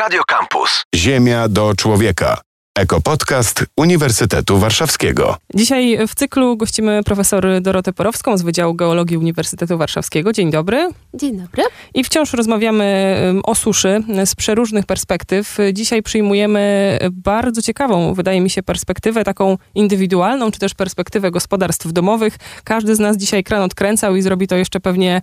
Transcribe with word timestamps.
Radio 0.00 0.22
Campus. 0.24 0.82
Ziemia 0.94 1.48
do 1.48 1.74
człowieka. 1.76 2.40
Ekopodcast 2.80 3.64
Uniwersytetu 3.76 4.58
Warszawskiego. 4.58 5.36
Dzisiaj 5.54 5.98
w 6.08 6.14
cyklu 6.14 6.56
gościmy 6.56 7.00
profesor 7.04 7.46
Dorotę 7.60 7.92
Porowską 7.92 8.38
z 8.38 8.42
Wydziału 8.42 8.74
Geologii 8.74 9.16
Uniwersytetu 9.16 9.78
Warszawskiego. 9.78 10.32
Dzień 10.32 10.50
dobry. 10.50 10.90
Dzień 11.14 11.36
dobry. 11.36 11.62
I 11.94 12.04
wciąż 12.04 12.32
rozmawiamy 12.32 13.16
o 13.44 13.54
suszy 13.54 14.02
z 14.24 14.34
przeróżnych 14.34 14.86
perspektyw. 14.86 15.58
Dzisiaj 15.72 16.02
przyjmujemy 16.02 16.98
bardzo 17.12 17.62
ciekawą, 17.62 18.14
wydaje 18.14 18.40
mi 18.40 18.50
się, 18.50 18.62
perspektywę 18.62 19.24
taką 19.24 19.58
indywidualną, 19.74 20.50
czy 20.50 20.58
też 20.58 20.74
perspektywę 20.74 21.30
gospodarstw 21.30 21.92
domowych. 21.92 22.36
Każdy 22.64 22.96
z 22.96 22.98
nas 22.98 23.16
dzisiaj 23.16 23.44
kran 23.44 23.62
odkręcał 23.62 24.16
i 24.16 24.22
zrobi 24.22 24.48
to 24.48 24.56
jeszcze 24.56 24.80
pewnie 24.80 25.22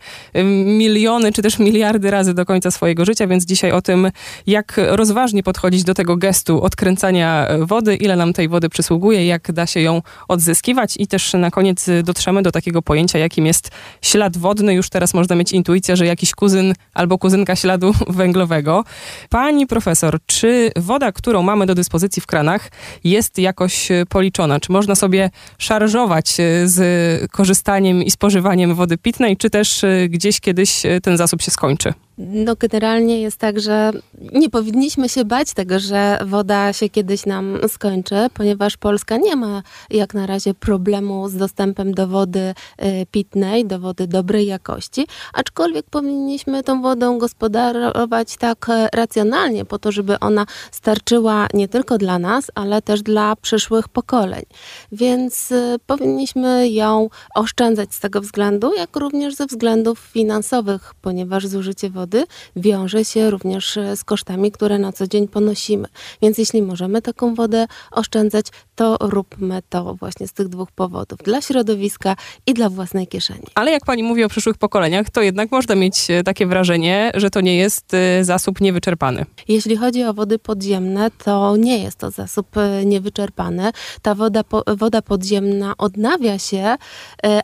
miliony, 0.65 1.31
czy 1.31 1.41
też 1.41 1.59
miliardy 1.59 2.11
razy 2.11 2.33
do 2.33 2.45
końca 2.45 2.71
swojego 2.71 3.05
życia, 3.05 3.27
więc 3.27 3.45
dzisiaj 3.45 3.71
o 3.71 3.81
tym, 3.81 4.11
jak 4.47 4.79
rozważnie 4.87 5.43
podchodzić 5.43 5.83
do 5.83 5.93
tego 5.93 6.17
gestu 6.17 6.61
odkręcania 6.63 7.46
wody, 7.59 7.95
ile 7.95 8.15
nam 8.15 8.33
tej 8.33 8.49
wody 8.49 8.69
przysługuje, 8.69 9.25
jak 9.25 9.51
da 9.51 9.65
się 9.65 9.79
ją 9.79 10.01
odzyskiwać 10.27 10.97
i 10.97 11.07
też 11.07 11.33
na 11.33 11.51
koniec 11.51 11.85
dotrzemy 12.03 12.43
do 12.43 12.51
takiego 12.51 12.81
pojęcia, 12.81 13.19
jakim 13.19 13.45
jest 13.45 13.71
ślad 14.01 14.37
wodny. 14.37 14.73
Już 14.73 14.89
teraz 14.89 15.13
można 15.13 15.35
mieć 15.35 15.51
intuicję, 15.51 15.95
że 15.95 16.05
jakiś 16.05 16.35
kuzyn 16.35 16.73
albo 16.93 17.17
kuzynka 17.17 17.55
śladu 17.55 17.93
węglowego. 18.07 18.83
Pani 19.29 19.67
profesor, 19.67 20.19
czy 20.25 20.71
woda, 20.75 21.11
którą 21.11 21.43
mamy 21.43 21.65
do 21.65 21.75
dyspozycji 21.75 22.21
w 22.21 22.25
kranach 22.25 22.71
jest 23.03 23.39
jakoś 23.39 23.89
policzona? 24.09 24.59
Czy 24.59 24.71
można 24.71 24.95
sobie 24.95 25.29
szarżować 25.57 26.37
z 26.65 27.31
korzystaniem 27.31 28.03
i 28.03 28.11
spożywaniem 28.11 28.75
wody 28.75 28.97
pitnej, 28.97 29.37
czy 29.37 29.49
też 29.49 29.85
gdzieś 30.09 30.39
kiedyś 30.39 30.81
ten 31.03 31.17
zasób 31.17 31.41
się 31.41 31.51
skończy? 31.51 31.93
No 32.17 32.55
generalnie 32.55 33.21
jest 33.21 33.37
tak, 33.37 33.59
że 33.59 33.91
nie 34.33 34.49
powinniśmy 34.49 35.09
się 35.09 35.25
bać 35.25 35.53
tego, 35.53 35.79
że 35.79 36.19
woda 36.25 36.73
się 36.73 36.89
kiedyś 36.89 37.25
nam 37.25 37.57
skończy, 37.67 38.15
ponieważ 38.33 38.77
Polska 38.77 39.17
nie 39.17 39.35
ma 39.35 39.63
jak 39.89 40.13
na 40.13 40.25
razie 40.25 40.53
problemu 40.53 41.29
z 41.29 41.35
dostępem 41.35 41.93
do 41.93 42.07
wody 42.07 42.39
y, 42.39 43.05
pitnej, 43.11 43.65
do 43.65 43.79
wody 43.79 44.07
dobrej 44.07 44.47
jakości, 44.47 45.07
aczkolwiek 45.33 45.85
powinniśmy 45.89 46.63
tą 46.63 46.81
wodą 46.81 47.17
gospodarować 47.17 48.37
tak 48.37 48.69
e, 48.69 48.89
racjonalnie, 48.93 49.65
po 49.65 49.79
to, 49.79 49.91
żeby 49.91 50.19
ona 50.19 50.45
starczyła 50.71 51.47
nie 51.53 51.67
tylko 51.67 51.97
dla 51.97 52.19
nas, 52.19 52.51
ale 52.55 52.81
też 52.81 53.01
dla 53.01 53.35
przyszłych 53.35 53.89
pokoleń. 53.89 54.43
Więc 54.91 55.51
y, 55.51 55.75
powinniśmy 55.85 56.69
ją 56.69 57.09
oszczędzać 57.35 57.95
z 57.95 57.99
tego 57.99 58.21
względu, 58.21 58.73
jak 58.73 58.95
również 58.95 59.35
ze 59.35 59.45
względów 59.45 59.99
finansowych, 59.99 60.93
ponieważ 61.01 61.47
zużycie 61.47 61.89
wody 61.89 62.06
wiąże 62.55 63.05
się 63.05 63.29
również 63.29 63.77
e, 63.77 63.97
z 63.97 64.03
kosztami, 64.03 64.51
które 64.51 64.79
na 64.79 64.91
co 64.91 65.07
dzień 65.07 65.27
ponosimy. 65.27 65.87
Więc 66.21 66.37
jeśli 66.37 66.61
możemy 66.61 67.01
taką 67.01 67.35
wodę 67.35 67.67
oszczędzać, 67.91 68.45
to 68.75 68.97
róbmy 68.99 69.61
to 69.69 69.95
właśnie 69.95 70.27
z 70.27 70.33
tych 70.33 70.47
dwóch 70.47 70.71
powodów. 70.71 71.19
Dla 71.23 71.41
środowiska 71.41 72.15
i 72.45 72.53
dla 72.53 72.69
własnej 72.69 73.07
kieszeni. 73.07 73.47
Ale 73.55 73.71
jak 73.71 73.85
pani 73.85 74.03
mówi 74.03 74.23
o 74.23 74.29
przyszłych 74.29 74.57
pokoleniach, 74.57 75.09
to 75.09 75.21
jednak 75.21 75.51
można 75.51 75.75
mieć 75.75 76.11
e, 76.11 76.23
takie 76.23 76.47
wrażenie, 76.47 77.11
że 77.15 77.29
to 77.29 77.41
nie 77.41 77.55
jest 77.55 77.93
e, 77.93 78.23
zasób 78.23 78.61
niewyczerpany. 78.61 79.25
Jeśli 79.47 79.77
chodzi 79.77 80.03
o 80.03 80.13
wody 80.13 80.39
podziemne, 80.39 81.11
to 81.23 81.57
nie 81.57 81.83
jest 81.83 81.97
to 81.97 82.11
zasób 82.11 82.47
niewyczerpany. 82.85 83.71
Ta 84.01 84.15
woda, 84.15 84.41
woda 84.77 85.01
podziemna 85.01 85.73
odnawia 85.77 86.39
się, 86.39 86.75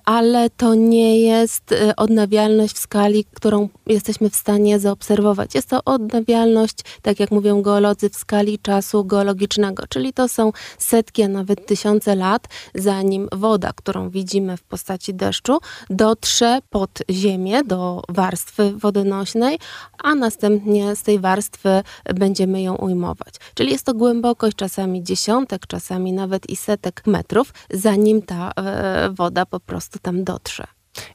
ale 0.06 0.50
to 0.50 0.76
nie 0.76 1.20
jest 1.20 1.76
odnawialność 1.98 2.76
w 2.76 2.80
skali, 2.80 3.26
którą 3.34 3.70
jesteśmy 3.88 4.30
w 4.30 4.36
stanie 4.36 4.53
stanie 4.54 4.80
zaobserwować. 4.80 5.56
Jest 5.56 5.70
to 5.70 5.84
odnawialność, 5.86 6.78
tak 7.02 7.20
jak 7.20 7.32
mówią 7.32 7.62
geolodzy, 7.62 8.10
w 8.10 8.16
skali 8.16 8.60
czasu 8.60 9.06
geologicznego, 9.06 9.84
czyli 9.90 10.14
to 10.14 10.28
są 10.28 10.52
setki, 10.78 11.24
a 11.24 11.28
nawet 11.28 11.66
tysiące 11.66 12.16
lat, 12.16 12.48
zanim 12.76 13.28
woda, 13.32 13.72
którą 13.76 14.10
widzimy 14.10 14.58
w 14.58 14.64
postaci 14.64 15.14
deszczu, 15.14 15.60
dotrze 15.90 16.60
pod 16.70 17.00
ziemię, 17.10 17.64
do 17.64 18.02
warstwy 18.10 18.74
wodonośnej, 18.78 19.60
a 20.04 20.16
następnie 20.16 20.96
z 20.96 21.04
tej 21.04 21.20
warstwy 21.20 21.84
będziemy 22.16 22.62
ją 22.62 22.76
ujmować. 22.76 23.34
Czyli 23.54 23.72
jest 23.72 23.86
to 23.86 23.94
głębokość 23.94 24.56
czasami 24.56 25.04
dziesiątek, 25.04 25.68
czasami 25.68 26.14
nawet 26.14 26.50
i 26.50 26.56
setek 26.56 27.04
metrów, 27.06 27.54
zanim 27.72 28.22
ta 28.22 28.52
e, 28.56 29.10
woda 29.10 29.46
po 29.46 29.60
prostu 29.60 30.00
tam 30.00 30.24
dotrze. 30.24 30.64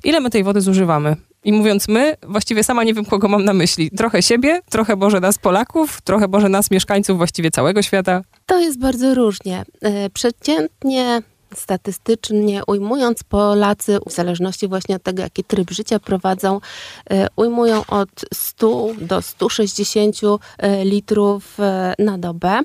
Ile 0.05 0.21
my 0.21 0.31
tej 0.31 0.45
wody 0.45 0.61
zużywamy? 0.61 1.17
I 1.49 1.53
mówiąc 1.53 1.89
my, 1.89 2.17
właściwie 2.23 2.65
sama 2.65 2.85
nie 2.85 2.95
wiem, 2.95 3.05
kogo 3.05 3.29
mam 3.29 3.45
na 3.45 3.53
myśli. 3.53 3.91
Trochę 3.91 4.23
siebie, 4.23 4.61
trochę 4.71 4.97
może 4.97 5.21
nas 5.21 5.39
Polaków, 5.39 6.01
trochę 6.01 6.29
może 6.29 6.49
nas 6.49 6.71
mieszkańców 6.71 7.17
właściwie 7.19 7.51
całego 7.51 7.83
świata. 7.83 8.23
To 8.47 8.59
jest 8.59 8.79
bardzo 8.79 9.15
różnie. 9.15 9.65
E, 9.81 10.11
przeciętnie 10.11 11.23
statystycznie 11.55 12.63
ujmując, 12.67 13.23
Polacy, 13.23 13.99
w 14.07 14.13
zależności 14.13 14.69
właśnie 14.69 14.97
od 14.97 15.03
tego, 15.03 15.23
jaki 15.23 15.45
tryb 15.45 15.71
życia 15.71 15.99
prowadzą, 15.99 16.61
e, 17.11 17.27
ujmują 17.37 17.83
od 17.87 18.11
100 18.35 18.89
do 19.01 19.23
160 19.23 20.17
e, 20.59 20.85
litrów 20.85 21.59
na 21.99 22.19
dobę. 22.19 22.61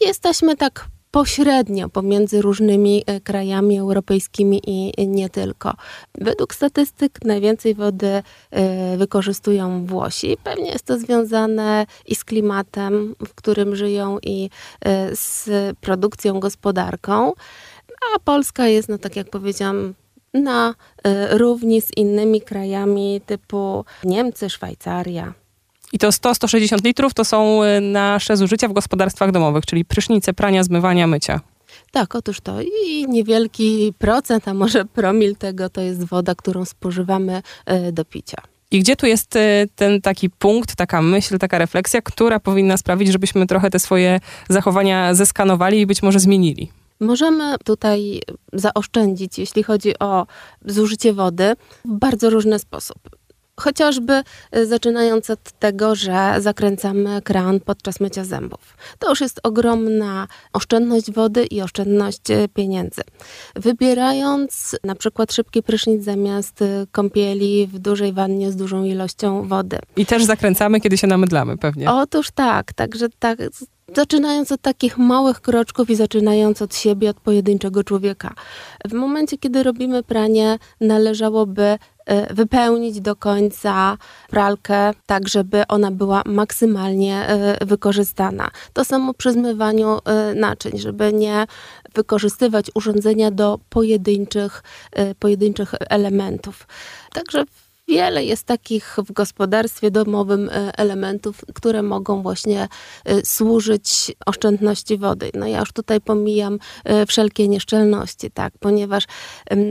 Jesteśmy 0.00 0.56
tak 0.56 0.86
pośrednio 1.10 1.88
pomiędzy 1.88 2.42
różnymi 2.42 3.02
e, 3.06 3.20
krajami 3.20 3.78
europejskimi 3.78 4.62
i 4.66 5.08
nie 5.08 5.28
tylko. 5.28 5.74
Według 6.14 6.54
statystyk 6.54 7.24
najwięcej 7.24 7.74
wody 7.74 8.22
e, 8.50 8.96
wykorzystują 8.96 9.86
Włosi. 9.86 10.36
Pewnie 10.44 10.70
jest 10.70 10.84
to 10.84 10.98
związane 10.98 11.86
i 12.06 12.14
z 12.14 12.24
klimatem, 12.24 13.14
w 13.26 13.34
którym 13.34 13.76
żyją, 13.76 14.18
i 14.22 14.50
e, 14.84 15.16
z 15.16 15.48
produkcją, 15.80 16.40
gospodarką. 16.40 17.32
A 18.14 18.18
Polska 18.18 18.68
jest, 18.68 18.88
no 18.88 18.98
tak 18.98 19.16
jak 19.16 19.30
powiedziałam, 19.30 19.94
na 20.34 20.74
równi 21.30 21.80
z 21.80 21.96
innymi 21.96 22.40
krajami 22.40 23.20
typu 23.26 23.84
Niemcy, 24.04 24.50
Szwajcaria. 24.50 25.39
I 25.92 25.98
to 25.98 26.08
100-160 26.08 26.84
litrów 26.84 27.14
to 27.14 27.24
są 27.24 27.64
y, 27.64 27.80
nasze 27.80 28.36
zużycia 28.36 28.68
w 28.68 28.72
gospodarstwach 28.72 29.32
domowych, 29.32 29.66
czyli 29.66 29.84
prysznice, 29.84 30.32
prania, 30.32 30.64
zmywania, 30.64 31.06
mycia. 31.06 31.40
Tak, 31.92 32.14
otóż 32.14 32.40
to 32.40 32.62
i 32.62 33.06
niewielki 33.08 33.94
procent, 33.98 34.48
a 34.48 34.54
może 34.54 34.84
promil 34.84 35.36
tego 35.36 35.70
to 35.70 35.80
jest 35.80 36.04
woda, 36.04 36.34
którą 36.34 36.64
spożywamy 36.64 37.42
y, 37.88 37.92
do 37.92 38.04
picia. 38.04 38.42
I 38.70 38.80
gdzie 38.80 38.96
tu 38.96 39.06
jest 39.06 39.36
y, 39.36 39.68
ten 39.76 40.00
taki 40.00 40.30
punkt, 40.30 40.76
taka 40.76 41.02
myśl, 41.02 41.38
taka 41.38 41.58
refleksja, 41.58 42.02
która 42.02 42.40
powinna 42.40 42.76
sprawić, 42.76 43.08
żebyśmy 43.12 43.46
trochę 43.46 43.70
te 43.70 43.78
swoje 43.78 44.20
zachowania 44.48 45.14
zeskanowali 45.14 45.80
i 45.80 45.86
być 45.86 46.02
może 46.02 46.20
zmienili? 46.20 46.70
Możemy 47.00 47.56
tutaj 47.64 48.20
zaoszczędzić, 48.52 49.38
jeśli 49.38 49.62
chodzi 49.62 49.98
o 49.98 50.26
zużycie 50.64 51.12
wody, 51.12 51.56
w 51.84 51.88
bardzo 51.88 52.30
różny 52.30 52.58
sposób. 52.58 53.19
Chociażby 53.60 54.22
y, 54.56 54.66
zaczynając 54.66 55.30
od 55.30 55.52
tego, 55.58 55.94
że 55.94 56.34
zakręcamy 56.38 57.22
kran 57.22 57.60
podczas 57.60 58.00
mycia 58.00 58.24
zębów. 58.24 58.76
To 58.98 59.10
już 59.10 59.20
jest 59.20 59.40
ogromna 59.42 60.28
oszczędność 60.52 61.12
wody 61.12 61.44
i 61.44 61.62
oszczędność 61.62 62.30
y, 62.30 62.48
pieniędzy. 62.54 63.02
Wybierając 63.56 64.76
na 64.84 64.94
przykład 64.94 65.32
szybki 65.32 65.62
prysznic 65.62 66.04
zamiast 66.04 66.62
y, 66.62 66.86
kąpieli 66.92 67.66
w 67.66 67.78
dużej 67.78 68.12
wannie 68.12 68.52
z 68.52 68.56
dużą 68.56 68.84
ilością 68.84 69.48
wody. 69.48 69.78
I 69.96 70.06
też 70.06 70.24
zakręcamy, 70.24 70.80
kiedy 70.80 70.98
się 70.98 71.06
namydlamy 71.06 71.56
pewnie. 71.56 71.90
Otóż 71.90 72.30
tak, 72.30 72.72
także 72.72 73.08
tak 73.18 73.38
zaczynając 73.96 74.52
od 74.52 74.60
takich 74.60 74.98
małych 74.98 75.40
kroczków 75.40 75.90
i 75.90 75.94
zaczynając 75.94 76.62
od 76.62 76.76
siebie, 76.76 77.10
od 77.10 77.20
pojedynczego 77.20 77.84
człowieka. 77.84 78.34
W 78.84 78.92
momencie, 78.92 79.38
kiedy 79.38 79.62
robimy 79.62 80.02
pranie, 80.02 80.58
należałoby 80.80 81.78
wypełnić 82.30 83.00
do 83.00 83.16
końca 83.16 83.98
pralkę, 84.30 84.90
tak 85.06 85.28
żeby 85.28 85.62
ona 85.68 85.90
była 85.90 86.22
maksymalnie 86.26 87.26
e, 87.28 87.66
wykorzystana. 87.66 88.50
To 88.72 88.84
samo 88.84 89.14
przy 89.14 89.32
zmywaniu 89.32 89.98
e, 90.04 90.34
naczyń, 90.34 90.78
żeby 90.78 91.12
nie 91.12 91.46
wykorzystywać 91.94 92.66
urządzenia 92.74 93.30
do 93.30 93.58
pojedynczych, 93.68 94.62
pojedynczych 95.18 95.74
elementów. 95.90 96.66
Także 97.12 97.44
wiele 97.90 98.24
jest 98.24 98.46
takich 98.46 98.96
w 99.06 99.12
gospodarstwie 99.12 99.90
domowym 99.90 100.48
e, 100.48 100.78
elementów, 100.78 101.44
które 101.54 101.82
mogą 101.82 102.22
właśnie 102.22 102.68
e, 103.04 103.26
służyć 103.26 104.12
oszczędności 104.26 104.98
wody. 104.98 105.30
No 105.34 105.46
ja 105.46 105.58
już 105.60 105.72
tutaj 105.72 106.00
pomijam 106.00 106.58
e, 106.84 107.06
wszelkie 107.06 107.48
nieszczelności, 107.48 108.30
tak, 108.30 108.52
ponieważ 108.60 109.04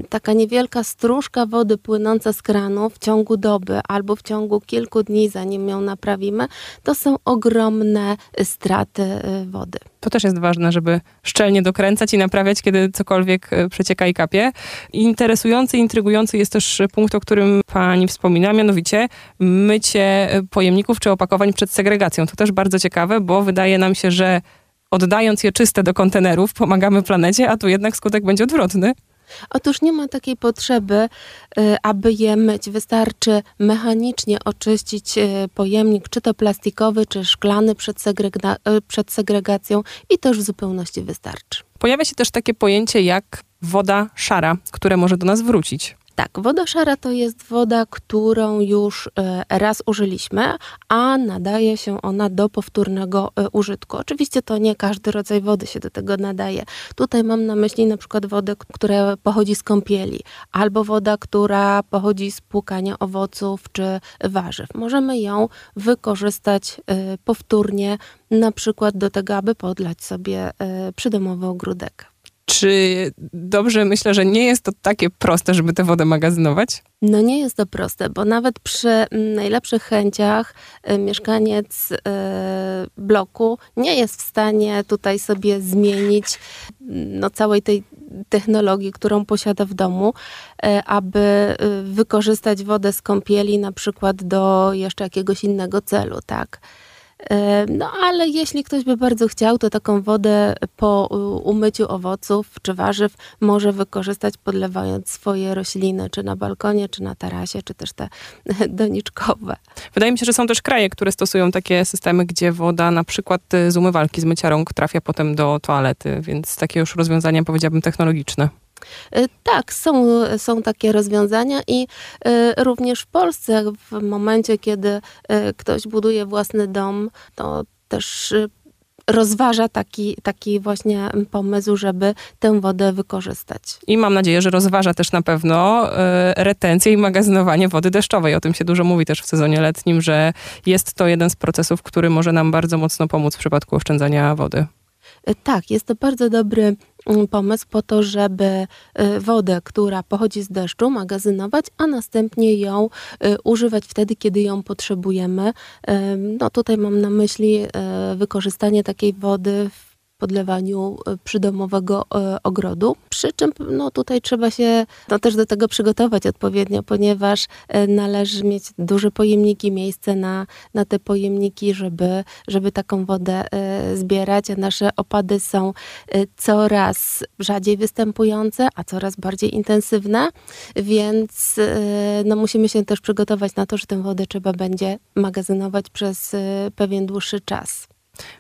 taka 0.10 0.34
niewielka 0.34 0.84
stróżka 0.84 1.46
wody 1.46 1.78
płynąca 1.78 2.34
z 2.34 2.42
kranu 2.42 2.90
w 2.90 3.00
ciągu 3.00 3.38
doby 3.38 3.80
albo 3.88 4.16
w 4.16 4.22
ciągu 4.22 4.62
kilku 4.62 5.04
dni, 5.04 5.30
zanim 5.30 5.70
ją 5.70 5.82
naprawimy, 5.82 6.48
to 6.84 6.96
są 6.96 7.16
ogromne 7.26 8.18
straty 8.44 9.04
wody. 9.46 9.80
To 10.00 10.10
też 10.10 10.24
jest 10.24 10.40
ważne, 10.40 10.72
żeby 10.72 11.02
szczelnie 11.24 11.62
dokręcać 11.62 12.14
i 12.14 12.18
naprawiać, 12.18 12.62
kiedy 12.62 12.90
cokolwiek 12.94 13.54
e, 13.54 13.70
przecieka 13.70 14.08
i 14.08 14.14
kapie. 14.14 14.52
Interesujący, 14.94 15.78
intrygujący 15.78 16.38
jest 16.38 16.52
też 16.52 16.82
punkt, 16.94 17.16
o 17.16 17.20
którym 17.20 17.62
pani 17.74 18.08
wspomina, 18.08 18.54
mianowicie 18.54 19.08
mycie 19.40 20.30
pojemników 20.50 21.00
czy 21.00 21.12
opakowań 21.12 21.54
przed 21.54 21.72
segregacją. 21.72 22.28
To 22.28 22.36
też 22.36 22.52
bardzo 22.52 22.80
ciekawe, 22.80 23.22
bo 23.22 23.42
wydaje 23.42 23.78
nam 23.78 23.96
się, 23.96 24.12
że 24.12 24.42
oddając 24.92 25.44
je 25.44 25.52
czyste 25.52 25.84
do 25.84 25.94
kontenerów, 25.94 26.54
pomagamy 26.54 27.04
planecie, 27.04 27.50
a 27.50 27.58
tu 27.58 27.68
jednak 27.68 27.96
skutek 27.96 28.26
będzie 28.26 28.44
odwrotny. 28.44 28.94
Otóż 29.50 29.82
nie 29.82 29.92
ma 29.92 30.08
takiej 30.08 30.38
potrzeby, 30.38 31.10
y, 31.60 31.78
aby 31.84 32.14
je 32.14 32.36
myć. 32.36 32.70
Wystarczy 32.70 33.42
mechanicznie 33.60 34.38
oczyścić 34.46 35.18
y, 35.18 35.50
pojemnik, 35.54 36.10
czy 36.10 36.22
to 36.22 36.34
plastikowy, 36.34 37.06
czy 37.06 37.26
szklany 37.26 37.76
przed, 37.76 37.98
segrega- 37.98 38.78
y, 38.78 38.82
przed 38.82 39.12
segregacją 39.12 39.84
i 40.10 40.18
to 40.18 40.30
już 40.30 40.38
w 40.40 40.42
zupełności 40.42 41.02
wystarczy. 41.02 41.64
Pojawia 41.80 42.06
się 42.06 42.16
też 42.16 42.32
takie 42.32 42.54
pojęcie 42.54 43.02
jak 43.02 43.44
woda 43.62 44.10
szara, 44.16 44.58
które 44.72 44.98
może 44.98 45.18
do 45.18 45.26
nas 45.26 45.42
wrócić. 45.42 45.98
Tak, 46.20 46.40
woda 46.40 46.68
szara 46.68 46.98
to 46.98 47.12
jest 47.12 47.44
woda, 47.44 47.86
którą 47.86 48.60
już 48.60 49.10
e, 49.20 49.44
raz 49.50 49.84
użyliśmy, 49.86 50.54
a 50.90 51.18
nadaje 51.18 51.78
się 51.78 52.02
ona 52.02 52.30
do 52.30 52.50
powtórnego 52.50 53.32
e, 53.36 53.50
użytku. 53.50 53.98
Oczywiście 53.98 54.42
to 54.42 54.58
nie 54.58 54.76
każdy 54.76 55.12
rodzaj 55.12 55.42
wody 55.42 55.68
się 55.68 55.80
do 55.80 55.90
tego 55.90 56.18
nadaje. 56.18 56.64
Tutaj 56.96 57.24
mam 57.24 57.46
na 57.46 57.56
myśli 57.56 57.86
na 57.86 57.98
przykład 57.98 58.26
wodę, 58.26 58.56
która 58.74 59.18
pochodzi 59.18 59.56
z 59.56 59.64
kąpieli, 59.64 60.20
albo 60.52 60.84
woda, 60.84 61.18
która 61.18 61.84
pochodzi 61.84 62.32
z 62.32 62.42
płukania 62.42 63.00
owoców 63.00 63.64
czy 63.72 64.00
warzyw. 64.24 64.68
Możemy 64.76 65.20
ją 65.20 65.48
wykorzystać 65.76 66.82
e, 66.88 67.18
powtórnie, 67.18 67.98
na 68.32 68.52
przykład 68.52 68.98
do 68.98 69.10
tego, 69.10 69.36
aby 69.36 69.56
podlać 69.56 70.04
sobie 70.04 70.52
przydomowy 70.96 71.48
ogródek. 71.48 72.06
Czy 72.50 73.12
dobrze 73.34 73.86
myślę, 73.86 74.14
że 74.14 74.26
nie 74.26 74.46
jest 74.46 74.64
to 74.64 74.72
takie 74.82 75.10
proste, 75.10 75.54
żeby 75.54 75.74
tę 75.74 75.84
wodę 75.84 76.06
magazynować? 76.06 76.84
No 77.02 77.22
nie 77.22 77.40
jest 77.40 77.58
to 77.58 77.66
proste, 77.66 78.10
bo 78.10 78.26
nawet 78.26 78.60
przy 78.60 78.90
mm, 78.90 79.34
najlepszych 79.34 79.84
chęciach 79.84 80.54
y, 80.92 80.98
mieszkaniec 80.98 81.92
y, 81.92 81.98
bloku 82.98 83.58
nie 83.78 83.96
jest 83.96 84.22
w 84.22 84.26
stanie 84.26 84.84
tutaj 84.84 85.20
sobie 85.20 85.62
zmienić 85.62 86.40
no, 86.90 87.30
całej 87.30 87.62
tej 87.62 87.84
technologii, 88.30 88.92
którą 88.92 89.26
posiada 89.26 89.66
w 89.66 89.74
domu, 89.74 90.14
y, 90.66 90.84
aby 90.86 91.56
wykorzystać 91.84 92.64
wodę 92.64 92.94
z 92.94 93.02
kąpieli 93.02 93.60
na 93.60 93.72
przykład 93.72 94.24
do 94.24 94.74
jeszcze 94.74 95.04
jakiegoś 95.04 95.44
innego 95.44 95.82
celu, 95.82 96.20
tak? 96.26 96.60
No 97.70 97.92
ale 98.04 98.28
jeśli 98.28 98.64
ktoś 98.64 98.84
by 98.84 98.98
bardzo 98.98 99.28
chciał, 99.28 99.58
to 99.58 99.70
taką 99.70 100.02
wodę 100.02 100.56
po 100.76 101.08
umyciu 101.44 101.92
owoców 101.92 102.48
czy 102.62 102.74
warzyw 102.74 103.14
może 103.42 103.72
wykorzystać 103.72 104.34
podlewając 104.44 105.10
swoje 105.10 105.56
rośliny, 105.56 106.10
czy 106.10 106.24
na 106.24 106.36
balkonie, 106.36 106.90
czy 106.90 107.04
na 107.04 107.16
tarasie, 107.16 107.64
czy 107.64 107.74
też 107.74 107.94
te 107.94 108.10
doniczkowe. 108.70 109.56
Wydaje 109.94 110.12
mi 110.12 110.18
się, 110.18 110.26
że 110.26 110.34
są 110.34 110.48
też 110.48 110.62
kraje, 110.62 110.90
które 110.90 111.12
stosują 111.12 111.52
takie 111.52 111.86
systemy, 111.86 112.26
gdzie 112.26 112.52
woda 112.52 112.92
na 112.92 113.04
przykład 113.04 113.42
z 113.68 113.78
umywalki, 113.78 114.22
z 114.22 114.26
mycia 114.26 114.50
rąk 114.50 114.74
trafia 114.74 115.02
potem 115.02 115.36
do 115.36 115.60
toalety, 115.62 116.18
więc 116.22 116.56
takie 116.56 116.80
już 116.80 116.96
rozwiązania 116.96 117.44
powiedziałabym 117.44 117.82
technologiczne. 117.82 118.50
Y, 119.18 119.26
tak, 119.44 119.74
są, 119.74 120.06
są 120.38 120.62
takie 120.62 120.92
rozwiązania 120.92 121.62
i 121.68 121.88
y, 122.28 122.64
również 122.64 123.02
w 123.02 123.08
Polsce 123.08 123.64
w 123.92 124.02
momencie, 124.02 124.58
kiedy 124.58 124.90
y, 124.90 125.02
ktoś 125.58 125.88
buduje 125.88 126.26
własny 126.26 126.68
dom, 126.68 127.10
to 127.36 127.64
też 127.88 128.34
rozważa 129.08 129.70
taki, 129.70 130.18
taki 130.24 130.60
właśnie 130.60 131.10
pomysł, 131.32 131.78
żeby 131.78 132.16
tę 132.40 132.62
wodę 132.62 132.94
wykorzystać. 132.94 133.62
I 133.88 133.98
mam 133.98 134.14
nadzieję, 134.14 134.42
że 134.42 134.50
rozważa 134.50 134.94
też 134.94 135.12
na 135.12 135.22
pewno 135.22 135.90
retencję 136.36 136.92
i 136.94 136.98
magazynowanie 136.98 137.68
wody 137.70 137.92
deszczowej. 137.92 138.36
O 138.36 138.40
tym 138.40 138.54
się 138.54 138.66
dużo 138.66 138.84
mówi 138.84 139.06
też 139.06 139.22
w 139.22 139.26
sezonie 139.26 139.62
letnim, 139.62 140.02
że 140.02 140.34
jest 140.66 140.94
to 140.94 141.08
jeden 141.08 141.30
z 141.30 141.36
procesów, 141.36 141.84
który 141.84 142.10
może 142.10 142.32
nam 142.32 142.52
bardzo 142.52 142.78
mocno 142.78 143.08
pomóc 143.08 143.36
w 143.36 143.40
przypadku 143.40 143.76
oszczędzania 143.76 144.36
wody. 144.36 144.66
Tak, 145.44 145.72
jest 145.72 145.86
to 145.86 145.96
bardzo 145.96 146.30
dobry 146.30 146.76
pomysł 147.30 147.66
po 147.70 147.82
to, 147.82 148.04
żeby 148.04 148.68
y, 149.00 149.20
wodę, 149.20 149.62
która 149.64 150.04
pochodzi 150.04 150.42
z 150.42 150.48
deszczu, 150.48 150.90
magazynować, 150.90 151.66
a 151.78 151.88
następnie 151.88 152.54
ją 152.54 152.90
y, 153.26 153.38
używać 153.44 153.86
wtedy, 153.86 154.16
kiedy 154.16 154.42
ją 154.42 154.64
potrzebujemy. 154.64 155.54
No 156.18 156.50
tutaj 156.50 156.78
mam 156.78 157.02
na 157.02 157.10
myśli 157.10 157.64
y, 157.64 157.70
wykorzystanie 158.16 158.84
takiej 158.84 159.14
wody 159.14 159.70
w 159.70 159.89
podlewaniu 160.20 160.98
e, 161.08 161.18
przydomowego 161.24 162.06
e, 162.16 162.38
ogrodu. 162.44 162.96
Przy 163.10 163.34
czym 163.34 163.52
no, 163.72 163.92
tutaj 163.92 164.22
trzeba 164.22 164.52
się 164.52 164.86
no, 165.10 165.20
też 165.20 165.36
do 165.36 165.46
tego 165.46 165.68
przygotować 165.68 166.26
odpowiednio, 166.28 166.84
ponieważ 166.84 167.48
e, 167.68 167.88
należy 167.88 168.44
mieć 168.44 168.64
duże 168.78 169.12
pojemniki, 169.12 169.72
miejsce 169.72 170.16
na, 170.16 170.46
na 170.74 170.86
te 170.86 171.00
pojemniki, 171.00 171.74
żeby, 171.74 172.24
żeby 172.48 172.72
taką 172.72 173.06
wodę 173.06 173.46
zbierać. 173.96 174.46
Nasze 174.58 174.90
opady 174.98 175.40
są 175.40 175.74
coraz 176.38 177.24
rzadziej 177.40 177.78
występujące, 177.78 178.68
a 178.76 178.84
coraz 178.84 179.16
bardziej 179.16 179.56
intensywne, 179.56 180.30
więc 180.76 181.56
no, 182.26 182.36
musimy 182.36 182.70
się 182.70 182.86
też 182.86 183.02
przygotować 183.02 183.56
na 183.56 183.66
to, 183.66 183.78
że 183.78 183.86
tę 183.86 184.02
wodę 184.02 184.26
trzeba 184.28 184.54
będzie 184.54 185.00
magazynować 185.16 185.90
przez 185.90 186.36
pewien 186.76 187.06
dłuższy 187.06 187.42
czas. 187.42 187.88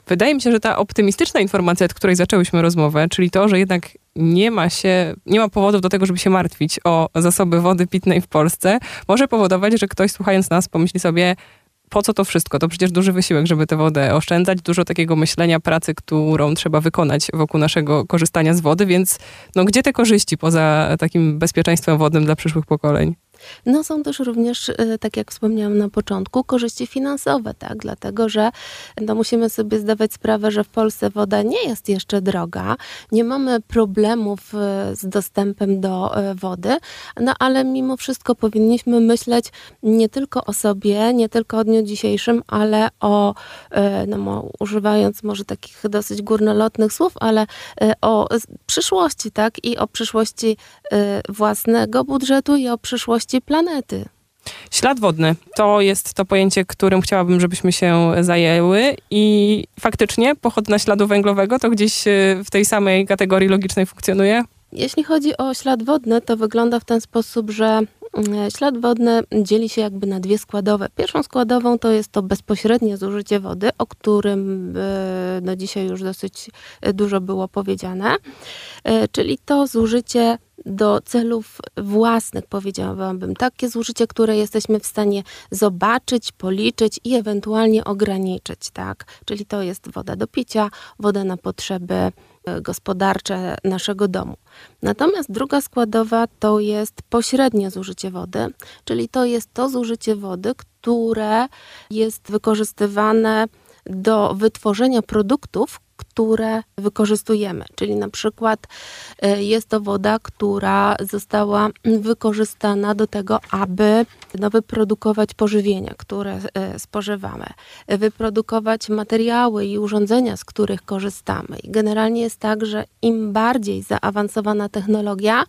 Wydaje 0.08 0.36
mi 0.36 0.42
się, 0.42 0.52
że 0.52 0.60
ta 0.60 0.78
optymistyczna 0.78 1.40
informacja, 1.40 1.86
od 1.86 1.94
której 1.94 2.16
zaczęłyśmy 2.16 2.62
rozmowę, 2.62 3.08
czyli 3.10 3.31
to, 3.31 3.48
że 3.48 3.60
jednak 3.60 3.90
nie 4.16 4.52
ma 4.52 4.70
się, 4.70 5.14
nie 5.26 5.40
ma 5.40 5.50
powodów 5.50 5.81
do 5.81 5.90
tego, 5.90 6.06
żeby 6.06 6.20
się 6.20 6.30
martwić 6.30 6.80
o 6.84 7.10
zasoby 7.16 7.62
wody 7.62 7.88
pitnej 7.88 8.22
w 8.22 8.28
Polsce, 8.28 8.80
może 9.08 9.28
powodować, 9.28 9.80
że 9.80 9.88
ktoś 9.88 10.12
słuchając 10.12 10.50
nas 10.50 10.70
pomyśli 10.70 11.00
sobie, 11.00 11.36
po 11.90 12.02
co 12.02 12.14
to 12.14 12.26
wszystko? 12.26 12.60
To 12.60 12.68
przecież 12.68 12.92
duży 12.92 13.12
wysiłek, 13.12 13.48
żeby 13.48 13.68
tę 13.68 13.78
wodę 13.78 14.16
oszczędzać, 14.16 14.62
dużo 14.62 14.86
takiego 14.86 15.16
myślenia, 15.16 15.60
pracy, 15.60 15.96
którą 15.96 16.54
trzeba 16.54 16.81
wykonać 16.81 17.28
wokół 17.34 17.60
naszego 17.60 18.06
korzystania 18.06 18.54
z 18.54 18.62
wody, 18.62 18.86
więc 18.86 19.20
no, 19.56 19.66
gdzie 19.66 19.84
te 19.84 19.94
korzyści 19.94 20.38
poza 20.38 20.96
takim 21.00 21.40
bezpieczeństwem 21.40 21.98
wodnym 21.98 22.26
dla 22.26 22.36
przyszłych 22.36 22.66
pokoleń? 22.66 23.16
No 23.65 23.83
są 23.83 24.03
też 24.03 24.19
również, 24.19 24.69
y, 24.69 24.97
tak 25.00 25.18
jak 25.18 25.31
wspomniałam 25.31 25.77
na 25.77 25.89
początku, 25.89 26.44
korzyści 26.44 26.88
finansowe, 26.88 27.53
tak? 27.53 27.77
Dlatego, 27.77 28.30
że 28.30 28.50
no, 29.01 29.15
musimy 29.15 29.50
sobie 29.50 29.80
zdawać 29.80 30.13
sprawę, 30.13 30.51
że 30.51 30.63
w 30.63 30.69
Polsce 30.69 31.09
woda 31.09 31.41
nie 31.41 31.63
jest 31.63 31.89
jeszcze 31.89 32.21
droga, 32.21 32.75
nie 33.12 33.24
mamy 33.24 33.62
problemów 33.62 34.53
y, 34.53 34.95
z 34.95 35.07
dostępem 35.07 35.81
do 35.81 36.19
y, 36.31 36.36
wody, 36.36 36.77
no 37.21 37.33
ale 37.39 37.63
mimo 37.63 37.97
wszystko 37.97 38.36
powinniśmy 38.36 39.00
myśleć 39.00 39.45
nie 39.83 40.09
tylko 40.09 40.45
o 40.45 40.53
sobie, 40.53 41.13
nie 41.13 41.30
tylko 41.30 41.57
o 41.57 41.63
dniu 41.63 41.83
dzisiejszym, 41.83 42.44
ale 42.47 42.89
o, 43.00 43.35
no, 44.07 44.50
używając 44.59 45.23
może 45.23 45.45
takich 45.45 45.81
dosyć 45.83 46.21
górnolotnych 46.21 46.94
słów, 46.94 47.14
ale 47.19 47.45
o 48.02 48.28
przyszłości, 48.66 49.31
tak? 49.31 49.66
I 49.66 49.78
o 49.78 49.87
przyszłości 49.87 50.57
własnego 51.30 52.04
budżetu 52.04 52.56
i 52.56 52.69
o 52.69 52.78
przyszłości 52.78 53.29
planety. 53.42 54.06
Ślad 54.71 55.00
wodny 55.00 55.36
to 55.56 55.81
jest 55.81 56.14
to 56.14 56.26
pojęcie, 56.26 56.66
którym 56.66 57.02
chciałabym, 57.02 57.40
żebyśmy 57.40 57.71
się 57.71 58.12
zajęły 58.21 58.95
i 59.12 59.66
faktycznie 59.80 60.36
pochodna 60.36 60.80
śladu 60.80 61.07
węglowego 61.07 61.59
to 61.59 61.69
gdzieś 61.69 62.07
e, 62.07 62.12
w 62.45 62.52
tej 62.52 62.66
samej 62.66 63.07
kategorii 63.07 63.50
logicznej 63.50 63.86
funkcjonuje? 63.86 64.44
Jeśli 64.71 65.04
chodzi 65.04 65.38
o 65.38 65.54
ślad 65.54 65.83
wodny, 65.83 66.21
to 66.21 66.38
wygląda 66.38 66.80
w 66.80 66.86
ten 66.86 67.02
sposób, 67.02 67.52
że 67.52 67.66
mm, 67.66 68.52
ślad 68.57 68.78
wodny 68.78 69.21
dzieli 69.42 69.69
się 69.69 69.81
jakby 69.81 70.07
na 70.07 70.19
dwie 70.19 70.38
składowe. 70.38 70.88
Pierwszą 70.95 71.24
składową 71.24 71.80
to 71.80 71.92
jest 71.92 72.12
to 72.12 72.21
bezpośrednie 72.21 72.98
zużycie 72.98 73.40
wody, 73.40 73.69
o 73.78 73.88
którym 73.88 74.74
e, 74.78 75.42
no 75.44 75.56
dzisiaj 75.56 75.88
już 75.88 76.04
dosyć 76.04 76.50
dużo 76.94 77.21
było 77.21 77.48
powiedziane, 77.48 78.16
e, 78.83 79.07
czyli 79.07 79.38
to 79.45 79.68
zużycie 79.68 80.38
do 80.66 81.01
celów 81.06 81.57
własnych, 81.78 82.45
powiedziałabym. 82.45 83.35
Takie 83.35 83.69
zużycie, 83.69 84.07
które 84.07 84.37
jesteśmy 84.37 84.80
w 84.80 84.85
stanie 84.85 85.23
zobaczyć, 85.51 86.31
policzyć 86.31 86.99
i 87.04 87.16
ewentualnie 87.16 87.83
ograniczyć, 87.83 88.59
tak? 88.73 89.06
Czyli 89.25 89.45
to 89.45 89.61
jest 89.61 89.92
woda 89.92 90.16
do 90.16 90.28
picia, 90.28 90.69
woda 90.99 91.23
na 91.23 91.37
potrzeby 91.37 91.94
e, 91.94 92.11
gospodarcze 92.61 93.56
naszego 93.63 94.07
domu. 94.07 94.37
Natomiast 94.81 95.31
druga 95.31 95.61
składowa 95.61 96.28
to 96.39 96.59
jest 96.59 97.01
pośrednie 97.09 97.71
zużycie 97.71 98.11
wody, 98.11 98.47
czyli 98.85 99.09
to 99.09 99.25
jest 99.25 99.54
to 99.54 99.69
zużycie 99.69 100.16
wody, 100.16 100.54
które 100.57 101.47
jest 101.89 102.31
wykorzystywane 102.31 103.47
do 103.85 104.33
wytworzenia 104.35 105.01
produktów, 105.01 105.80
które 106.19 106.64
wykorzystujemy. 106.78 107.66
Czyli 107.76 107.95
na 107.95 108.09
przykład 108.09 108.68
e, 109.21 109.44
jest 109.44 109.69
to 109.69 109.81
woda, 109.81 110.19
która 110.23 110.95
została 110.99 111.69
wykorzystana 111.85 112.95
do 112.95 113.07
tego, 113.07 113.40
aby 113.52 114.06
no, 114.40 114.49
wyprodukować 114.49 115.33
pożywienie, 115.33 115.94
które 115.97 116.40
e, 116.54 116.80
spożywamy, 116.80 117.45
wyprodukować 117.88 118.90
materiały 118.90 119.66
i 119.66 119.78
urządzenia, 119.78 120.38
z 120.38 120.45
których 120.45 120.81
korzystamy. 120.85 121.59
I 121.64 121.71
generalnie 121.71 122.21
jest 122.21 122.40
tak, 122.40 122.66
że 122.66 122.85
im 123.02 123.33
bardziej 123.33 123.83
zaawansowana 123.83 124.69
technologia, 124.69 125.44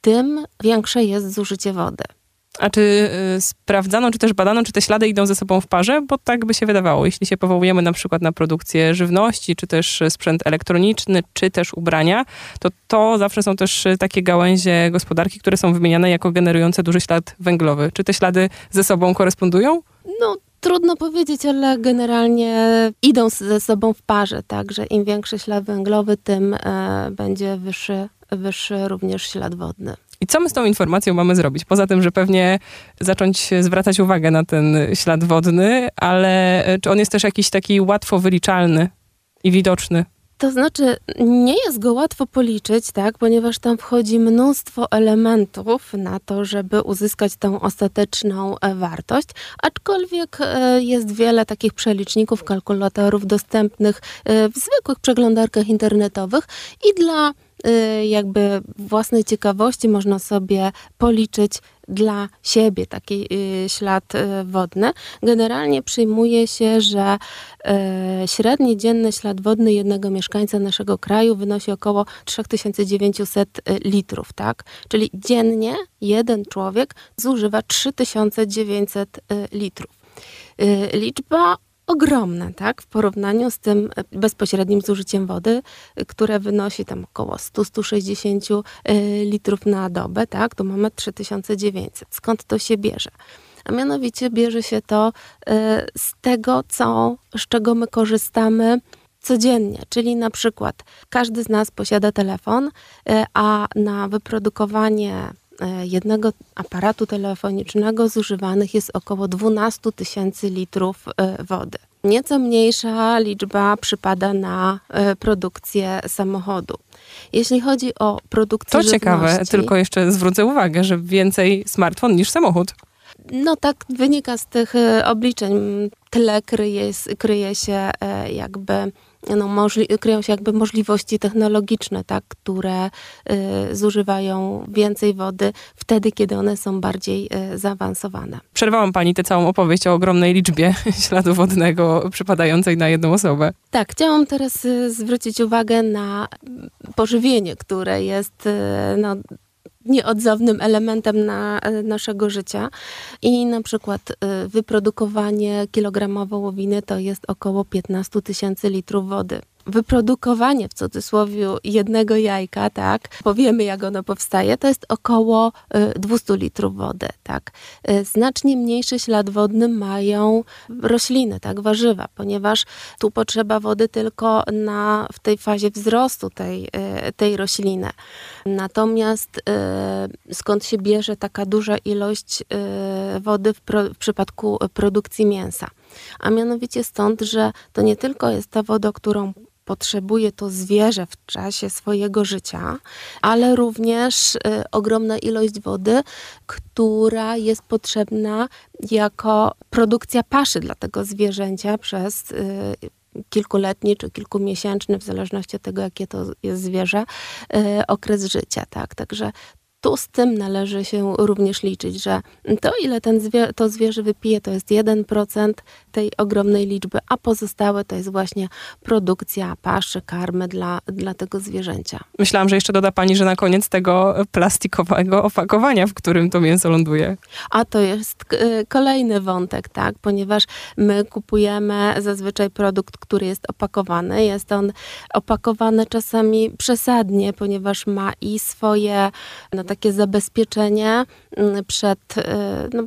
tym 0.00 0.44
większe 0.62 1.04
jest 1.04 1.34
zużycie 1.34 1.72
wody. 1.72 2.04
A 2.58 2.70
czy 2.70 3.10
y, 3.36 3.40
sprawdzano, 3.40 4.10
czy 4.10 4.18
też 4.18 4.32
badano, 4.32 4.62
czy 4.62 4.72
te 4.72 4.82
ślady 4.82 5.08
idą 5.08 5.26
ze 5.26 5.34
sobą 5.34 5.60
w 5.60 5.66
parze? 5.66 6.02
Bo 6.08 6.18
tak 6.18 6.44
by 6.44 6.54
się 6.54 6.66
wydawało. 6.66 7.06
Jeśli 7.06 7.26
się 7.26 7.36
powołujemy 7.36 7.82
na 7.82 7.92
przykład 7.92 8.22
na 8.22 8.32
produkcję 8.32 8.94
żywności, 8.94 9.56
czy 9.56 9.66
też 9.66 10.02
sprzęt 10.08 10.46
elektroniczny, 10.46 11.22
czy 11.32 11.50
też 11.50 11.74
ubrania, 11.74 12.24
to 12.60 12.68
to 12.86 13.18
zawsze 13.18 13.42
są 13.42 13.56
też 13.56 13.84
takie 13.98 14.22
gałęzie 14.22 14.90
gospodarki, 14.90 15.38
które 15.38 15.56
są 15.56 15.72
wymieniane 15.72 16.10
jako 16.10 16.32
generujące 16.32 16.82
duży 16.82 17.00
ślad 17.00 17.34
węglowy. 17.40 17.90
Czy 17.94 18.04
te 18.04 18.14
ślady 18.14 18.48
ze 18.70 18.84
sobą 18.84 19.14
korespondują? 19.14 19.82
No, 20.20 20.36
trudno 20.60 20.96
powiedzieć, 20.96 21.46
ale 21.46 21.78
generalnie 21.78 22.92
idą 23.02 23.30
ze 23.30 23.60
sobą 23.60 23.94
w 23.94 24.02
parze, 24.02 24.42
tak, 24.46 24.72
że 24.72 24.86
im 24.86 25.04
większy 25.04 25.38
ślad 25.38 25.64
węglowy, 25.64 26.16
tym 26.16 26.54
e, 26.54 27.08
będzie 27.10 27.56
wyższy, 27.56 28.08
wyższy 28.30 28.88
również 28.88 29.22
ślad 29.22 29.54
wodny. 29.54 29.96
I 30.22 30.26
co 30.26 30.40
my 30.40 30.48
z 30.48 30.52
tą 30.52 30.64
informacją 30.64 31.14
mamy 31.14 31.36
zrobić? 31.36 31.64
Poza 31.64 31.86
tym, 31.86 32.02
że 32.02 32.10
pewnie 32.10 32.58
zacząć 33.00 33.50
zwracać 33.60 34.00
uwagę 34.00 34.30
na 34.30 34.44
ten 34.44 34.76
ślad 34.94 35.24
wodny, 35.24 35.88
ale 35.96 36.64
e, 36.64 36.78
czy 36.78 36.90
on 36.90 36.98
jest 36.98 37.12
też 37.12 37.22
jakiś 37.22 37.50
taki 37.50 37.80
łatwo 37.80 38.18
wyliczalny 38.18 38.88
i 39.44 39.50
widoczny? 39.50 40.04
To 40.38 40.50
znaczy, 40.50 40.96
nie 41.20 41.54
jest 41.64 41.78
go 41.78 41.92
łatwo 41.92 42.26
policzyć, 42.26 42.92
tak, 42.92 43.18
ponieważ 43.18 43.58
tam 43.58 43.78
wchodzi 43.78 44.18
mnóstwo 44.18 44.90
elementów 44.90 45.92
na 45.92 46.20
to, 46.20 46.44
żeby 46.44 46.82
uzyskać 46.82 47.36
tą 47.36 47.60
ostateczną 47.60 48.58
e, 48.58 48.74
wartość, 48.74 49.28
aczkolwiek 49.62 50.38
e, 50.40 50.82
jest 50.82 51.12
wiele 51.12 51.46
takich 51.46 51.72
przeliczników, 51.72 52.44
kalkulatorów 52.44 53.26
dostępnych 53.26 54.00
w 54.26 54.52
zwykłych 54.54 55.00
przeglądarkach 55.00 55.68
internetowych 55.68 56.44
i 56.84 57.00
dla 57.00 57.32
jakby 58.08 58.60
własnej 58.78 59.24
ciekawości 59.24 59.88
można 59.88 60.18
sobie 60.18 60.72
policzyć 60.98 61.52
dla 61.88 62.28
siebie 62.42 62.86
taki 62.86 63.28
y, 63.64 63.68
ślad 63.68 64.14
y, 64.14 64.44
wodny. 64.44 64.92
Generalnie 65.22 65.82
przyjmuje 65.82 66.46
się, 66.46 66.80
że 66.80 67.18
średni 68.26 68.76
dzienny 68.76 69.12
ślad 69.12 69.40
wodny 69.40 69.72
jednego 69.72 70.10
mieszkańca 70.10 70.58
naszego 70.58 70.98
kraju 70.98 71.36
wynosi 71.36 71.70
około 71.70 72.06
3900 72.24 73.48
litrów, 73.84 74.32
tak? 74.32 74.64
Czyli 74.88 75.10
dziennie 75.14 75.74
jeden 76.00 76.44
człowiek 76.44 76.94
zużywa 77.16 77.62
3900 77.62 79.20
litrów. 79.52 79.90
Liczba 80.92 81.56
ogromne, 81.92 82.54
tak, 82.54 82.82
w 82.82 82.86
porównaniu 82.86 83.50
z 83.50 83.58
tym 83.58 83.90
bezpośrednim 84.12 84.80
zużyciem 84.80 85.26
wody, 85.26 85.62
które 86.08 86.38
wynosi 86.40 86.84
tam 86.84 87.04
około 87.04 87.36
100-160 87.36 88.62
y, 88.90 89.24
litrów 89.24 89.66
na 89.66 89.90
dobę, 89.90 90.26
tak, 90.26 90.54
to 90.54 90.64
mamy 90.64 90.90
3900. 90.90 92.08
Skąd 92.10 92.44
to 92.44 92.58
się 92.58 92.76
bierze? 92.76 93.10
A 93.64 93.72
mianowicie 93.72 94.30
bierze 94.30 94.62
się 94.62 94.82
to 94.86 95.12
z 95.98 96.12
tego, 96.20 96.64
co, 96.68 97.16
z 97.36 97.48
czego 97.48 97.74
my 97.74 97.86
korzystamy 97.86 98.80
codziennie, 99.20 99.82
czyli 99.88 100.16
na 100.16 100.30
przykład 100.30 100.82
każdy 101.08 101.44
z 101.44 101.48
nas 101.48 101.70
posiada 101.70 102.12
telefon, 102.12 102.70
a 103.34 103.66
na 103.76 104.08
wyprodukowanie 104.08 105.14
E, 105.14 105.41
jednego 105.82 106.32
aparatu 106.54 107.06
telefonicznego 107.06 108.08
zużywanych 108.08 108.74
jest 108.74 108.90
około 108.94 109.28
12 109.28 109.92
tysięcy 109.92 110.50
litrów 110.50 111.04
e, 111.16 111.44
wody. 111.44 111.78
Nieco 112.04 112.38
mniejsza 112.38 113.18
liczba 113.18 113.76
przypada 113.76 114.34
na 114.34 114.80
e, 114.88 115.16
produkcję 115.16 116.00
samochodu. 116.06 116.74
Jeśli 117.32 117.60
chodzi 117.60 117.92
o 118.00 118.20
produkcję 118.28 118.80
To 118.80 118.90
ciekawe, 118.90 119.42
tylko 119.50 119.76
jeszcze 119.76 120.12
zwrócę 120.12 120.46
uwagę, 120.46 120.84
że 120.84 120.98
więcej 120.98 121.64
smartfon 121.66 122.16
niż 122.16 122.30
samochód. 122.30 122.74
No 123.32 123.56
tak 123.56 123.76
wynika 123.88 124.38
z 124.38 124.46
tych 124.46 124.74
obliczeń. 125.04 125.54
Tyle 126.10 126.42
kryje, 126.42 126.90
kryje 127.18 127.54
się 127.54 127.90
jakby 128.32 128.92
no, 129.36 129.48
możli- 129.48 129.98
kryją 129.98 130.22
się 130.22 130.32
jakby 130.32 130.52
możliwości 130.52 131.18
technologiczne, 131.18 132.04
tak, 132.04 132.24
które 132.28 132.86
y, 133.70 133.76
zużywają 133.76 134.64
więcej 134.68 135.14
wody 135.14 135.52
wtedy, 135.76 136.12
kiedy 136.12 136.36
one 136.36 136.56
są 136.56 136.80
bardziej 136.80 137.28
y, 137.54 137.58
zaawansowane. 137.58 138.40
Przerwałam 138.54 138.92
pani 138.92 139.14
tę 139.14 139.22
całą 139.22 139.48
opowieść 139.48 139.86
o 139.86 139.92
ogromnej 139.94 140.34
liczbie 140.34 140.74
śladu 141.08 141.34
wodnego 141.34 142.08
przypadającej 142.12 142.76
na 142.76 142.88
jedną 142.88 143.12
osobę. 143.12 143.52
Tak, 143.70 143.92
chciałam 143.92 144.26
teraz 144.26 144.64
y, 144.64 144.92
zwrócić 144.94 145.40
uwagę 145.40 145.82
na 145.82 146.28
pożywienie, 146.96 147.56
które 147.56 148.04
jest 148.04 148.46
y, 148.46 148.50
no, 148.96 149.16
nieodzownym 149.84 150.60
elementem 150.60 151.24
na, 151.24 151.58
e, 151.58 151.82
naszego 151.82 152.30
życia. 152.30 152.68
I 153.22 153.46
na 153.46 153.62
przykład 153.62 154.00
e, 154.10 154.48
wyprodukowanie 154.48 155.66
kilograma 155.70 156.26
wołowiny 156.26 156.82
to 156.82 156.98
jest 156.98 157.24
około 157.28 157.64
15 157.64 158.22
tysięcy 158.22 158.70
litrów 158.70 159.08
wody 159.08 159.40
wyprodukowanie 159.66 160.68
w 160.68 160.74
cudzysłowie 160.74 161.48
jednego 161.64 162.16
jajka, 162.16 162.70
tak, 162.70 163.02
powiemy 163.24 163.64
jak 163.64 163.82
ono 163.84 164.02
powstaje, 164.02 164.58
to 164.58 164.68
jest 164.68 164.86
około 164.88 165.52
200 165.96 166.34
y, 166.34 166.36
litrów 166.36 166.76
wody, 166.76 167.08
tak. 167.22 167.50
Y, 167.90 168.04
znacznie 168.04 168.56
mniejszy 168.56 168.98
ślad 168.98 169.30
wodny 169.30 169.68
mają 169.68 170.44
rośliny, 170.82 171.40
tak, 171.40 171.60
warzywa, 171.60 172.08
ponieważ 172.14 172.64
tu 172.98 173.10
potrzeba 173.10 173.60
wody 173.60 173.88
tylko 173.88 174.42
na, 174.52 175.08
w 175.12 175.18
tej 175.18 175.38
fazie 175.38 175.70
wzrostu 175.70 176.30
tej, 176.30 176.64
y, 176.64 177.12
tej 177.16 177.36
rośliny. 177.36 177.90
Natomiast 178.46 179.42
skąd 180.32 180.64
się 180.64 180.78
bierze 180.78 181.16
taka 181.16 181.46
duża 181.46 181.76
ilość 181.78 182.44
wody 183.20 183.54
w, 183.54 183.60
pro, 183.60 183.84
w 183.84 183.98
przypadku 183.98 184.58
produkcji 184.74 185.26
mięsa? 185.26 185.66
A 186.20 186.30
mianowicie 186.30 186.84
stąd, 186.84 187.20
że 187.20 187.52
to 187.72 187.82
nie 187.82 187.96
tylko 187.96 188.30
jest 188.30 188.50
ta 188.50 188.62
woda, 188.62 188.92
którą 188.92 189.32
potrzebuje 189.64 190.32
to 190.32 190.50
zwierzę 190.50 191.06
w 191.06 191.26
czasie 191.26 191.70
swojego 191.70 192.24
życia, 192.24 192.78
ale 193.22 193.56
również 193.56 194.34
y, 194.34 194.40
ogromna 194.72 195.18
ilość 195.18 195.60
wody, 195.60 196.02
która 196.46 197.36
jest 197.36 197.62
potrzebna 197.62 198.48
jako 198.90 199.52
produkcja 199.70 200.22
paszy 200.22 200.60
dla 200.60 200.74
tego 200.74 201.04
zwierzęcia 201.04 201.78
przez 201.78 202.30
y, 202.30 202.74
kilkuletni 203.30 203.96
czy 203.96 204.10
kilkumiesięczny, 204.10 204.98
w 204.98 205.02
zależności 205.02 205.56
od 205.56 205.62
tego, 205.62 205.82
jakie 205.82 206.06
to 206.06 206.24
jest 206.42 206.62
zwierzę, 206.62 207.04
y, 207.56 207.86
okres 207.86 208.24
życia. 208.24 208.64
Tak? 208.70 208.94
Także 208.94 209.32
tu 209.82 209.96
z 209.96 210.08
tym 210.08 210.38
należy 210.38 210.84
się 210.84 211.14
również 211.18 211.62
liczyć, 211.62 212.02
że 212.02 212.20
to 212.60 212.70
ile 212.82 213.00
ten 213.00 213.20
to 213.56 213.68
zwierzę 213.68 214.02
wypije 214.02 214.40
to 214.40 214.50
jest 214.50 214.68
1% 214.68 215.52
tej 215.92 216.10
ogromnej 216.16 216.66
liczby, 216.66 216.98
a 217.08 217.16
pozostałe 217.16 217.84
to 217.84 217.96
jest 217.96 218.12
właśnie 218.12 218.48
produkcja 218.82 219.56
paszy, 219.62 220.02
karmy 220.02 220.48
dla, 220.48 220.80
dla 220.86 221.14
tego 221.14 221.40
zwierzęcia. 221.40 222.00
Myślałam, 222.18 222.48
że 222.48 222.54
jeszcze 222.54 222.72
doda 222.72 222.92
Pani, 222.92 223.16
że 223.16 223.24
na 223.24 223.36
koniec 223.36 223.68
tego 223.68 224.14
plastikowego 224.32 225.24
opakowania, 225.24 225.86
w 225.86 225.94
którym 225.94 226.30
to 226.30 226.40
mięso 226.40 226.70
ląduje. 226.70 227.16
A 227.50 227.64
to 227.64 227.78
jest 227.78 228.32
y, 228.32 228.66
kolejny 228.68 229.20
wątek, 229.20 229.68
tak, 229.68 229.94
ponieważ 229.98 230.44
my 230.76 231.04
kupujemy 231.04 231.94
zazwyczaj 231.98 232.50
produkt, 232.50 232.96
który 232.96 233.26
jest 233.26 233.50
opakowany. 233.50 234.24
Jest 234.24 234.52
on 234.52 234.72
opakowany 235.14 235.86
czasami 235.86 236.50
przesadnie, 236.58 237.32
ponieważ 237.32 237.86
ma 237.86 238.12
i 238.20 238.38
swoje 238.38 239.10
no, 239.52 239.64
takie 239.72 239.92
zabezpieczenie 239.92 241.04
mm, 241.36 241.64
przed 241.64 242.18
y, 242.18 242.22
no, 242.72 242.82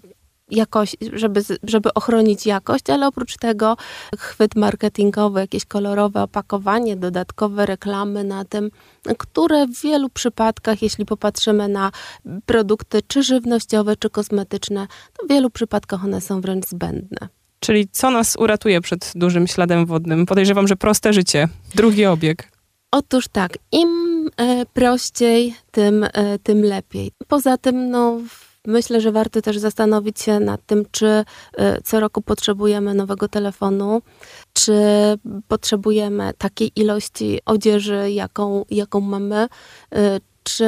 jakość, 0.51 0.95
żeby, 1.13 1.41
żeby 1.63 1.93
ochronić 1.93 2.45
jakość, 2.45 2.89
ale 2.89 3.07
oprócz 3.07 3.37
tego 3.37 3.77
chwyt 4.17 4.55
marketingowy, 4.55 5.39
jakieś 5.39 5.65
kolorowe 5.65 6.21
opakowanie, 6.21 6.95
dodatkowe 6.95 7.65
reklamy 7.65 8.23
na 8.23 8.45
tym, 8.45 8.71
które 9.17 9.67
w 9.67 9.81
wielu 9.81 10.09
przypadkach, 10.09 10.81
jeśli 10.81 11.05
popatrzymy 11.05 11.67
na 11.67 11.91
produkty 12.45 13.01
czy 13.07 13.23
żywnościowe, 13.23 13.95
czy 13.95 14.09
kosmetyczne, 14.09 14.87
to 15.17 15.25
w 15.25 15.29
wielu 15.29 15.49
przypadkach 15.49 16.03
one 16.03 16.21
są 16.21 16.41
wręcz 16.41 16.65
zbędne. 16.65 17.27
Czyli 17.59 17.87
co 17.91 18.11
nas 18.11 18.35
uratuje 18.39 18.81
przed 18.81 19.11
dużym 19.15 19.47
śladem 19.47 19.85
wodnym? 19.85 20.25
Podejrzewam, 20.25 20.67
że 20.67 20.75
proste 20.75 21.13
życie, 21.13 21.47
drugi 21.75 22.05
obieg. 22.05 22.51
Otóż 22.91 23.27
tak, 23.27 23.57
im 23.71 23.89
e, 24.39 24.64
prościej, 24.75 25.55
tym, 25.71 26.03
e, 26.03 26.39
tym 26.39 26.61
lepiej. 26.61 27.11
Poza 27.27 27.57
tym, 27.57 27.89
no, 27.89 28.17
myślę, 28.67 29.01
że 29.01 29.11
warto 29.11 29.41
też 29.41 29.57
zastanowić 29.57 30.21
się 30.21 30.39
nad 30.39 30.65
tym, 30.65 30.85
czy 30.91 31.07
e, 31.57 31.81
co 31.83 31.99
roku 31.99 32.21
potrzebujemy 32.21 32.93
nowego 32.93 33.27
telefonu, 33.27 34.01
czy 34.53 34.73
potrzebujemy 35.47 36.31
takiej 36.37 36.71
ilości 36.75 37.39
odzieży, 37.45 38.11
jaką, 38.11 38.65
jaką 38.69 39.01
mamy, 39.01 39.47
y, 39.93 39.97
czy 40.43 40.67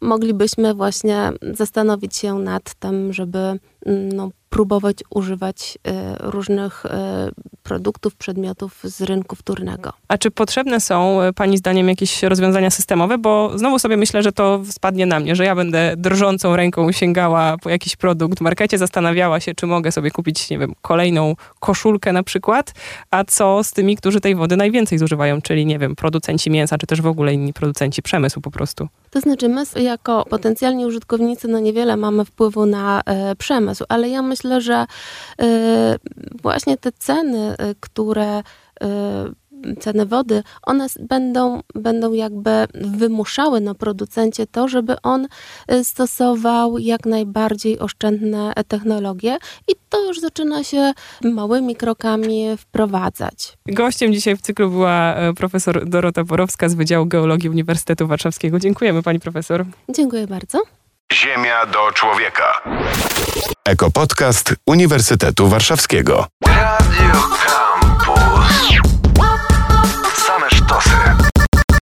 moglibyśmy 0.00 0.74
właśnie 0.74 1.32
zastanowić 1.54 2.16
się 2.16 2.34
nad 2.34 2.74
tym, 2.74 3.12
żeby 3.12 3.38
mm, 3.38 4.12
no, 4.12 4.30
próbować 4.48 4.96
używać 5.10 5.78
y, 5.88 5.90
różnych 6.18 6.86
y, 6.86 6.88
produktów, 7.62 8.16
przedmiotów 8.16 8.80
z 8.84 9.02
rynku 9.02 9.36
wtórnego. 9.36 9.92
A 10.08 10.18
czy 10.18 10.30
potrzebne 10.30 10.80
są 10.80 11.22
y, 11.22 11.32
Pani 11.32 11.58
zdaniem 11.58 11.88
jakieś 11.88 12.22
rozwiązania 12.22 12.70
systemowe? 12.70 13.18
Bo 13.18 13.58
znowu 13.58 13.78
sobie 13.78 13.96
myślę, 13.96 14.22
że 14.22 14.32
to 14.32 14.62
spadnie 14.70 15.06
na 15.06 15.20
mnie, 15.20 15.36
że 15.36 15.44
ja 15.44 15.54
będę 15.54 15.94
drżącą 15.96 16.56
ręką 16.56 16.92
sięgała 16.92 17.56
po 17.62 17.70
jakiś 17.70 17.96
produkt 17.96 18.38
w 18.38 18.40
markecie, 18.40 18.78
zastanawiała 18.78 19.40
się, 19.40 19.54
czy 19.54 19.66
mogę 19.66 19.92
sobie 19.92 20.10
kupić, 20.10 20.50
nie 20.50 20.58
wiem, 20.58 20.74
kolejną 20.82 21.34
koszulkę 21.60 22.12
na 22.12 22.22
przykład, 22.22 22.72
a 23.10 23.24
co 23.24 23.64
z 23.64 23.72
tymi, 23.72 23.96
którzy 23.96 24.20
tej 24.20 24.34
wody 24.34 24.56
najwięcej 24.56 24.98
zużywają, 24.98 25.42
czyli 25.42 25.66
nie 25.66 25.78
wiem, 25.78 25.96
producenci 25.96 26.50
mięsa, 26.50 26.78
czy 26.78 26.86
też 26.86 27.02
w 27.02 27.06
ogóle 27.06 27.34
inni 27.34 27.52
producenci 27.52 28.02
przemysłu 28.02 28.42
po 28.42 28.50
prostu. 28.50 28.88
To 29.10 29.20
znaczy, 29.20 29.48
my 29.48 29.64
jako 29.82 30.24
potencjalni 30.24 30.86
użytkownicy, 30.86 31.48
no 31.48 31.58
niewiele 31.58 31.96
mamy 31.96 32.24
wpływu 32.24 32.66
na 32.66 33.00
e, 33.06 33.36
przemysł, 33.36 33.84
ale 33.88 34.08
ja 34.08 34.22
myślę, 34.22 34.60
że 34.60 34.86
e, 35.42 35.96
właśnie 36.42 36.76
te 36.76 36.92
ceny, 36.92 37.56
e, 37.58 37.74
które 37.80 38.42
ceny 39.80 40.06
wody, 40.06 40.42
one 40.62 40.86
będą, 41.00 41.62
będą 41.74 42.12
jakby 42.12 42.50
wymuszały 42.74 43.60
na 43.60 43.74
producencie 43.74 44.46
to, 44.46 44.68
żeby 44.68 44.96
on 45.02 45.28
e, 45.68 45.84
stosował 45.84 46.78
jak 46.78 47.06
najbardziej 47.06 47.78
oszczędne 47.78 48.52
technologie 48.68 49.38
i 49.68 49.72
to 49.88 50.04
już 50.04 50.20
zaczyna 50.20 50.64
się 50.64 50.92
małymi 51.22 51.76
krokami 51.76 52.56
wprowadzać. 52.58 53.58
Gościem 53.66 54.12
dzisiaj 54.12 54.36
w 54.36 54.40
cyklu 54.40 54.70
była 54.70 55.14
e, 55.14 55.34
profesor 55.34 55.88
Dorota 55.88 56.24
Borowska 56.24 56.68
z 56.68 56.74
Wydziału 56.74 57.06
Geologii 57.06 57.50
Uniwersytetu 57.50 58.06
Warszawskiego. 58.06 58.58
Dziękujemy 58.58 59.02
pani 59.02 59.20
profesor. 59.20 59.64
Dziękuję 59.88 60.26
bardzo. 60.26 60.62
Ziemia 61.12 61.66
do 61.66 61.92
człowieka. 61.92 62.62
Ekopodcast 63.64 64.54
Uniwersytetu 64.66 65.48
Warszawskiego. 65.48 66.26
Radio 66.46 67.57